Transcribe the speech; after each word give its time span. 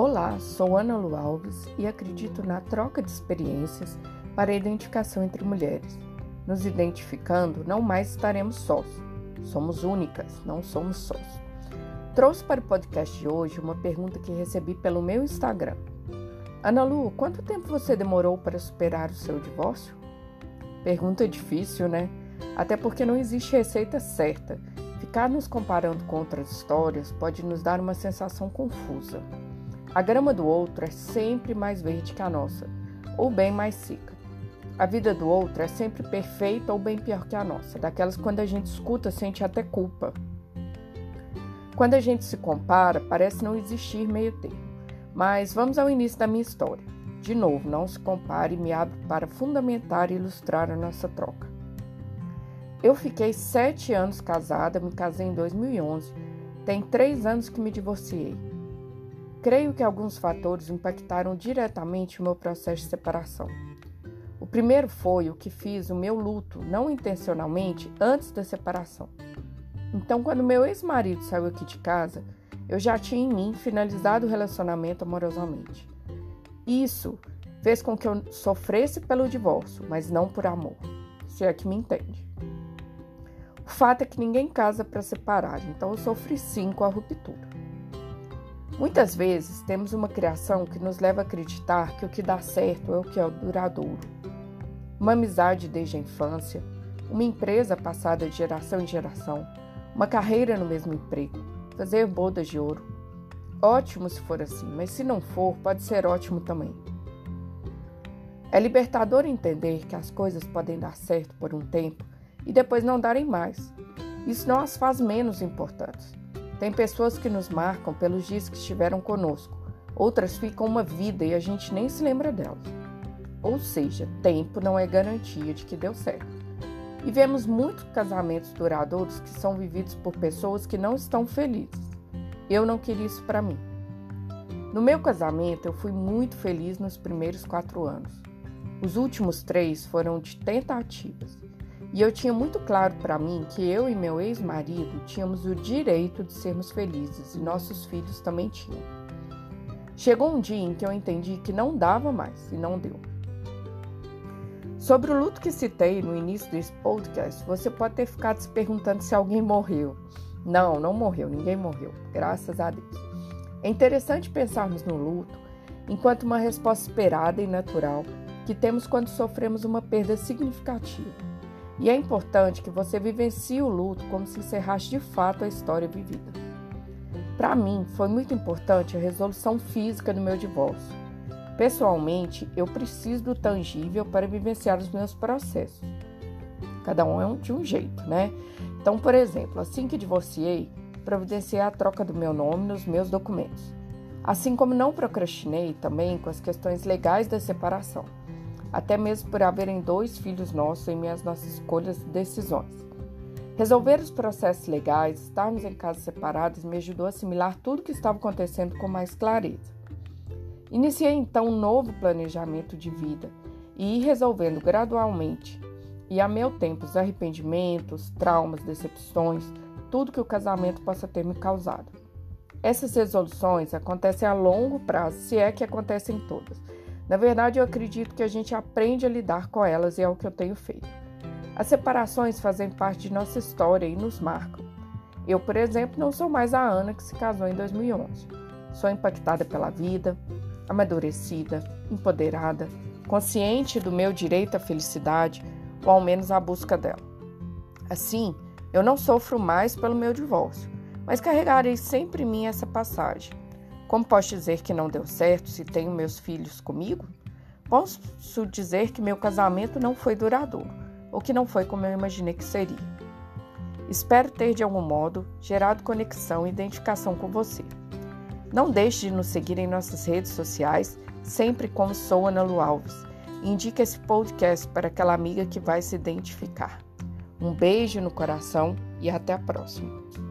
Olá, 0.00 0.38
sou 0.38 0.76
Ana 0.76 0.96
Lu 0.96 1.16
Alves 1.16 1.66
e 1.76 1.84
acredito 1.84 2.46
na 2.46 2.60
troca 2.60 3.02
de 3.02 3.10
experiências 3.10 3.98
para 4.36 4.52
a 4.52 4.54
identificação 4.54 5.24
entre 5.24 5.42
mulheres. 5.42 5.98
Nos 6.46 6.64
identificando, 6.64 7.64
não 7.66 7.82
mais 7.82 8.10
estaremos 8.10 8.54
sós. 8.54 8.86
Somos 9.42 9.82
únicas, 9.82 10.40
não 10.44 10.62
somos 10.62 10.98
sós. 10.98 11.42
Trouxe 12.14 12.44
para 12.44 12.60
o 12.60 12.62
podcast 12.62 13.18
de 13.18 13.26
hoje 13.26 13.58
uma 13.58 13.74
pergunta 13.74 14.20
que 14.20 14.30
recebi 14.30 14.72
pelo 14.76 15.02
meu 15.02 15.24
Instagram. 15.24 15.76
Ana 16.62 16.84
Lu, 16.84 17.10
quanto 17.16 17.42
tempo 17.42 17.66
você 17.66 17.96
demorou 17.96 18.38
para 18.38 18.56
superar 18.56 19.10
o 19.10 19.14
seu 19.14 19.40
divórcio? 19.40 19.96
Pergunta 20.84 21.26
difícil, 21.26 21.88
né? 21.88 22.08
Até 22.56 22.76
porque 22.76 23.04
não 23.04 23.16
existe 23.16 23.50
receita 23.50 23.98
certa. 23.98 24.60
Ficar 25.00 25.28
nos 25.28 25.48
comparando 25.48 26.04
com 26.04 26.18
outras 26.18 26.52
histórias 26.52 27.10
pode 27.10 27.44
nos 27.44 27.64
dar 27.64 27.80
uma 27.80 27.94
sensação 27.94 28.48
confusa. 28.48 29.20
A 29.94 30.02
grama 30.02 30.34
do 30.34 30.46
outro 30.46 30.84
é 30.84 30.90
sempre 30.90 31.54
mais 31.54 31.80
verde 31.80 32.12
que 32.12 32.22
a 32.22 32.28
nossa, 32.28 32.68
ou 33.16 33.30
bem 33.30 33.50
mais 33.50 33.74
seca. 33.74 34.12
A 34.78 34.86
vida 34.86 35.14
do 35.14 35.26
outro 35.26 35.62
é 35.62 35.66
sempre 35.66 36.02
perfeita 36.02 36.72
ou 36.72 36.78
bem 36.78 36.98
pior 36.98 37.26
que 37.26 37.34
a 37.34 37.42
nossa, 37.42 37.78
daquelas 37.78 38.16
que 38.16 38.22
quando 38.22 38.40
a 38.40 38.46
gente 38.46 38.66
escuta 38.66 39.10
sente 39.10 39.42
até 39.42 39.62
culpa. 39.62 40.12
Quando 41.74 41.94
a 41.94 42.00
gente 42.00 42.24
se 42.24 42.36
compara, 42.36 43.00
parece 43.00 43.42
não 43.42 43.56
existir 43.56 44.06
meio 44.06 44.32
termo. 44.40 44.68
Mas 45.14 45.52
vamos 45.52 45.78
ao 45.78 45.88
início 45.88 46.18
da 46.18 46.26
minha 46.26 46.42
história. 46.42 46.84
De 47.20 47.34
novo, 47.34 47.68
não 47.68 47.88
se 47.88 47.98
compare 47.98 48.54
e 48.54 48.58
me 48.58 48.72
abro 48.72 48.96
para 49.08 49.26
fundamentar 49.26 50.10
e 50.10 50.14
ilustrar 50.14 50.70
a 50.70 50.76
nossa 50.76 51.08
troca. 51.08 51.48
Eu 52.82 52.94
fiquei 52.94 53.32
sete 53.32 53.92
anos 53.92 54.20
casada, 54.20 54.78
me 54.78 54.92
casei 54.92 55.26
em 55.26 55.34
2011. 55.34 56.12
Tem 56.64 56.82
três 56.82 57.26
anos 57.26 57.48
que 57.48 57.60
me 57.60 57.70
divorciei. 57.70 58.36
Creio 59.42 59.72
que 59.72 59.82
alguns 59.82 60.18
fatores 60.18 60.68
impactaram 60.68 61.36
diretamente 61.36 62.20
o 62.20 62.24
meu 62.24 62.34
processo 62.34 62.82
de 62.82 62.88
separação. 62.88 63.48
O 64.40 64.46
primeiro 64.46 64.88
foi 64.88 65.30
o 65.30 65.34
que 65.34 65.48
fiz 65.48 65.90
o 65.90 65.94
meu 65.94 66.18
luto, 66.18 66.60
não 66.64 66.90
intencionalmente, 66.90 67.92
antes 68.00 68.32
da 68.32 68.42
separação. 68.42 69.08
Então, 69.94 70.22
quando 70.22 70.42
meu 70.42 70.64
ex-marido 70.66 71.22
saiu 71.22 71.46
aqui 71.46 71.64
de 71.64 71.78
casa, 71.78 72.24
eu 72.68 72.80
já 72.80 72.98
tinha 72.98 73.24
em 73.24 73.32
mim 73.32 73.54
finalizado 73.54 74.26
o 74.26 74.28
relacionamento 74.28 75.04
amorosamente. 75.04 75.88
Isso 76.66 77.18
fez 77.62 77.80
com 77.80 77.96
que 77.96 78.06
eu 78.06 78.22
sofresse 78.32 79.00
pelo 79.00 79.28
divórcio, 79.28 79.84
mas 79.88 80.10
não 80.10 80.28
por 80.28 80.46
amor, 80.46 80.76
se 81.28 81.44
é 81.44 81.52
que 81.52 81.66
me 81.66 81.76
entende. 81.76 82.26
O 83.64 83.70
fato 83.70 84.02
é 84.02 84.04
que 84.04 84.18
ninguém 84.18 84.48
casa 84.48 84.84
para 84.84 85.00
separar, 85.00 85.60
então 85.68 85.90
eu 85.90 85.96
sofri 85.96 86.36
sim 86.36 86.72
com 86.72 86.84
a 86.84 86.88
ruptura. 86.88 87.57
Muitas 88.78 89.12
vezes 89.12 89.60
temos 89.62 89.92
uma 89.92 90.08
criação 90.08 90.64
que 90.64 90.78
nos 90.78 91.00
leva 91.00 91.20
a 91.20 91.24
acreditar 91.24 91.96
que 91.96 92.06
o 92.06 92.08
que 92.08 92.22
dá 92.22 92.38
certo 92.38 92.94
é 92.94 92.96
o 92.96 93.02
que 93.02 93.18
é 93.18 93.28
duradouro. 93.28 93.98
Uma 95.00 95.12
amizade 95.12 95.66
desde 95.66 95.96
a 95.96 96.00
infância, 96.00 96.62
uma 97.10 97.24
empresa 97.24 97.76
passada 97.76 98.28
de 98.28 98.36
geração 98.36 98.80
em 98.80 98.86
geração, 98.86 99.44
uma 99.96 100.06
carreira 100.06 100.56
no 100.56 100.64
mesmo 100.64 100.94
emprego, 100.94 101.36
fazer 101.76 102.06
bodas 102.06 102.46
de 102.46 102.56
ouro. 102.56 102.86
Ótimo 103.60 104.08
se 104.08 104.20
for 104.20 104.40
assim, 104.40 104.66
mas 104.66 104.90
se 104.90 105.02
não 105.02 105.20
for, 105.20 105.56
pode 105.56 105.82
ser 105.82 106.06
ótimo 106.06 106.38
também. 106.38 106.72
É 108.52 108.60
libertador 108.60 109.26
entender 109.26 109.86
que 109.86 109.96
as 109.96 110.08
coisas 110.08 110.44
podem 110.44 110.78
dar 110.78 110.96
certo 110.96 111.34
por 111.34 111.52
um 111.52 111.62
tempo 111.62 112.04
e 112.46 112.52
depois 112.52 112.84
não 112.84 113.00
darem 113.00 113.24
mais. 113.24 113.74
Isso 114.24 114.46
não 114.46 114.60
as 114.60 114.76
faz 114.76 115.00
menos 115.00 115.42
importantes. 115.42 116.12
Tem 116.58 116.72
pessoas 116.72 117.18
que 117.18 117.28
nos 117.28 117.48
marcam 117.48 117.94
pelos 117.94 118.26
dias 118.26 118.48
que 118.48 118.56
estiveram 118.56 119.00
conosco, 119.00 119.56
outras 119.94 120.36
ficam 120.36 120.66
uma 120.66 120.82
vida 120.82 121.24
e 121.24 121.32
a 121.34 121.38
gente 121.38 121.72
nem 121.72 121.88
se 121.88 122.02
lembra 122.02 122.32
delas. 122.32 122.58
Ou 123.42 123.58
seja, 123.58 124.08
tempo 124.22 124.60
não 124.60 124.78
é 124.78 124.86
garantia 124.86 125.54
de 125.54 125.64
que 125.64 125.76
deu 125.76 125.94
certo. 125.94 126.26
E 127.04 127.12
vemos 127.12 127.46
muitos 127.46 127.84
casamentos 127.94 128.52
duradouros 128.52 129.20
que 129.20 129.30
são 129.30 129.54
vividos 129.54 129.94
por 129.94 130.16
pessoas 130.16 130.66
que 130.66 130.76
não 130.76 130.96
estão 130.96 131.26
felizes. 131.26 131.88
Eu 132.50 132.66
não 132.66 132.76
queria 132.76 133.06
isso 133.06 133.22
para 133.22 133.40
mim. 133.40 133.58
No 134.74 134.82
meu 134.82 134.98
casamento, 134.98 135.66
eu 135.66 135.72
fui 135.72 135.92
muito 135.92 136.36
feliz 136.36 136.78
nos 136.78 136.96
primeiros 136.96 137.44
quatro 137.44 137.86
anos. 137.86 138.20
Os 138.82 138.96
últimos 138.96 139.42
três 139.42 139.86
foram 139.86 140.18
de 140.18 140.36
tentativas. 140.36 141.38
E 141.92 142.02
eu 142.02 142.12
tinha 142.12 142.32
muito 142.32 142.58
claro 142.60 142.94
para 143.00 143.18
mim 143.18 143.46
que 143.48 143.66
eu 143.66 143.88
e 143.88 143.94
meu 143.94 144.20
ex-marido 144.20 145.00
tínhamos 145.06 145.46
o 145.46 145.54
direito 145.54 146.22
de 146.22 146.32
sermos 146.32 146.70
felizes 146.70 147.34
e 147.34 147.38
nossos 147.38 147.86
filhos 147.86 148.20
também 148.20 148.48
tinham. 148.50 148.82
Chegou 149.96 150.34
um 150.34 150.40
dia 150.40 150.56
em 150.56 150.74
que 150.74 150.84
eu 150.84 150.92
entendi 150.92 151.38
que 151.38 151.52
não 151.52 151.76
dava 151.76 152.12
mais 152.12 152.52
e 152.52 152.56
não 152.56 152.78
deu. 152.78 153.00
Sobre 154.78 155.10
o 155.10 155.18
luto 155.18 155.40
que 155.40 155.50
citei 155.50 156.00
no 156.02 156.16
início 156.16 156.50
desse 156.52 156.72
podcast, 156.84 157.44
você 157.44 157.68
pode 157.68 157.94
ter 157.94 158.06
ficado 158.06 158.38
se 158.38 158.48
perguntando 158.48 159.02
se 159.02 159.14
alguém 159.14 159.42
morreu. 159.42 159.96
Não, 160.44 160.78
não 160.78 160.92
morreu, 160.92 161.28
ninguém 161.28 161.56
morreu, 161.56 161.92
graças 162.12 162.60
a 162.60 162.70
Deus. 162.70 162.96
É 163.62 163.68
interessante 163.68 164.30
pensarmos 164.30 164.84
no 164.84 164.96
luto 164.96 165.36
enquanto 165.88 166.22
uma 166.22 166.38
resposta 166.38 166.88
esperada 166.88 167.42
e 167.42 167.46
natural 167.46 168.04
que 168.46 168.54
temos 168.54 168.86
quando 168.86 169.08
sofremos 169.08 169.64
uma 169.64 169.82
perda 169.82 170.16
significativa. 170.16 171.27
E 171.80 171.88
é 171.88 171.94
importante 171.94 172.60
que 172.60 172.70
você 172.70 172.98
vivencie 172.98 173.62
o 173.62 173.68
luto 173.68 174.04
como 174.06 174.26
se 174.26 174.40
encerrasse 174.40 174.90
de 174.90 174.98
fato 174.98 175.44
a 175.44 175.48
história 175.48 175.86
vivida. 175.86 176.32
Para 177.36 177.54
mim, 177.54 177.86
foi 177.96 178.08
muito 178.08 178.34
importante 178.34 178.96
a 178.96 179.00
resolução 179.00 179.60
física 179.60 180.12
do 180.12 180.20
meu 180.20 180.36
divórcio. 180.36 180.96
Pessoalmente, 181.56 182.48
eu 182.56 182.66
preciso 182.66 183.22
do 183.22 183.34
tangível 183.34 184.04
para 184.04 184.26
vivenciar 184.26 184.78
os 184.78 184.90
meus 184.90 185.14
processos. 185.14 185.80
Cada 186.84 187.04
um 187.04 187.20
é 187.20 187.36
de 187.36 187.52
um 187.52 187.64
jeito, 187.64 188.02
né? 188.04 188.32
Então, 188.80 188.98
por 188.98 189.14
exemplo, 189.14 189.60
assim 189.60 189.86
que 189.86 189.98
divorciei, 189.98 190.68
providenciei 191.04 191.60
a 191.60 191.70
troca 191.70 192.04
do 192.04 192.14
meu 192.14 192.32
nome 192.32 192.66
nos 192.66 192.84
meus 192.86 193.08
documentos. 193.08 193.72
Assim 194.24 194.56
como 194.56 194.74
não 194.74 194.92
procrastinei 194.92 195.74
também 195.74 196.18
com 196.18 196.28
as 196.28 196.40
questões 196.40 196.84
legais 196.84 197.28
da 197.28 197.38
separação 197.38 198.04
até 198.72 198.96
mesmo 198.96 199.30
por 199.30 199.42
haverem 199.42 199.80
dois 199.80 200.18
filhos 200.18 200.52
nossos 200.52 200.88
em 200.88 200.96
minhas 200.96 201.22
nossas 201.22 201.54
escolhas 201.54 202.00
e 202.02 202.06
decisões. 202.06 202.86
Resolver 203.56 203.98
os 203.98 204.10
processos 204.10 204.68
legais, 204.68 205.20
estarmos 205.20 205.64
em 205.64 205.74
casas 205.74 206.04
separadas, 206.04 206.64
me 206.64 206.76
ajudou 206.76 207.06
a 207.06 207.08
assimilar 207.08 207.56
tudo 207.56 207.80
o 207.80 207.82
que 207.82 207.92
estava 207.92 208.16
acontecendo 208.16 208.78
com 208.78 208.86
mais 208.86 209.14
clareza. 209.14 209.76
Iniciei 210.70 211.14
então 211.14 211.46
um 211.46 211.58
novo 211.58 211.92
planejamento 211.94 212.76
de 212.76 212.90
vida 212.90 213.30
e 213.76 213.98
ir 213.98 214.04
resolvendo 214.04 214.60
gradualmente 214.60 215.60
e 216.10 216.20
a 216.20 216.28
meu 216.28 216.58
tempo 216.58 216.84
os 216.84 216.96
arrependimentos, 216.96 218.10
traumas, 218.10 218.62
decepções, 218.62 219.44
tudo 219.90 220.12
que 220.12 220.20
o 220.20 220.24
casamento 220.24 220.80
possa 220.82 221.08
ter 221.08 221.24
me 221.24 221.34
causado. 221.34 221.90
Essas 222.62 222.94
resoluções 222.94 223.72
acontecem 223.72 224.28
a 224.28 224.32
longo 224.32 224.80
prazo, 224.80 225.18
se 225.18 225.36
é 225.36 225.50
que 225.50 225.64
acontecem 225.64 226.18
todas 226.26 226.60
na 227.08 227.16
verdade, 227.16 227.58
eu 227.58 227.64
acredito 227.64 228.14
que 228.14 228.22
a 228.22 228.28
gente 228.28 228.54
aprende 228.54 229.06
a 229.06 229.08
lidar 229.08 229.48
com 229.48 229.64
elas 229.64 229.96
e 229.96 230.02
é 230.02 230.08
o 230.08 230.14
que 230.14 230.26
eu 230.26 230.30
tenho 230.30 230.54
feito. 230.54 230.86
As 231.56 231.66
separações 231.66 232.38
fazem 232.38 232.68
parte 232.70 233.08
de 233.08 233.12
nossa 233.12 233.38
história 233.38 233.86
e 233.86 233.96
nos 233.96 234.20
marcam. 234.20 234.64
Eu, 235.26 235.40
por 235.40 235.56
exemplo, 235.56 235.98
não 235.98 236.12
sou 236.12 236.28
mais 236.28 236.52
a 236.52 236.60
Ana 236.60 236.92
que 236.92 237.02
se 237.02 237.14
casou 237.14 237.48
em 237.48 237.54
2011. 237.54 238.28
Sou 238.74 238.90
impactada 238.90 239.44
pela 239.44 239.70
vida, 239.70 240.16
amadurecida, 240.68 241.64
empoderada, 241.90 242.68
consciente 243.06 243.80
do 243.80 243.90
meu 243.90 244.12
direito 244.12 244.56
à 244.56 244.60
felicidade, 244.60 245.42
ou 245.84 245.92
ao 245.92 246.00
menos 246.02 246.30
à 246.30 246.38
busca 246.38 246.76
dela. 246.76 247.00
Assim, 247.88 248.34
eu 248.70 248.82
não 248.82 248.98
sofro 248.98 249.38
mais 249.38 249.74
pelo 249.74 249.94
meu 249.94 250.12
divórcio, 250.12 250.70
mas 251.06 251.20
carregarei 251.20 251.76
sempre 251.76 252.22
em 252.22 252.26
mim 252.26 252.46
essa 252.46 252.66
passagem 252.66 253.32
como 253.88 254.04
posso 254.04 254.28
dizer 254.28 254.60
que 254.60 254.74
não 254.74 254.88
deu 254.88 255.06
certo 255.06 255.48
se 255.48 255.64
tenho 255.64 255.90
meus 255.90 256.18
filhos 256.18 256.60
comigo? 256.60 257.06
Posso 257.68 258.46
dizer 258.46 258.92
que 258.92 259.00
meu 259.00 259.16
casamento 259.16 259.80
não 259.80 259.94
foi 259.94 260.14
duradouro, 260.14 260.70
ou 261.10 261.22
que 261.22 261.32
não 261.32 261.46
foi 261.46 261.64
como 261.64 261.86
eu 261.86 261.92
imaginei 261.92 262.34
que 262.34 262.44
seria. 262.44 262.76
Espero 263.88 264.30
ter, 264.30 264.52
de 264.52 264.62
algum 264.62 264.82
modo, 264.82 265.26
gerado 265.40 265.82
conexão 265.82 266.46
e 266.46 266.50
identificação 266.50 267.14
com 267.14 267.28
você. 267.28 267.64
Não 268.52 268.70
deixe 268.70 269.08
de 269.08 269.10
nos 269.10 269.26
seguir 269.26 269.58
em 269.58 269.66
nossas 269.66 270.04
redes 270.04 270.32
sociais, 270.32 270.98
sempre 271.22 271.66
como 271.66 271.94
sou 271.94 272.26
Ana 272.26 272.42
Lu 272.42 272.60
Alves. 272.60 272.94
Indique 273.42 273.80
esse 273.80 273.98
podcast 274.00 274.68
para 274.68 274.88
aquela 274.88 275.14
amiga 275.14 275.46
que 275.46 275.58
vai 275.58 275.80
se 275.80 275.94
identificar. 275.94 276.78
Um 277.40 277.54
beijo 277.54 278.00
no 278.02 278.10
coração 278.10 278.76
e 279.00 279.08
até 279.08 279.32
a 279.32 279.38
próxima. 279.38 280.27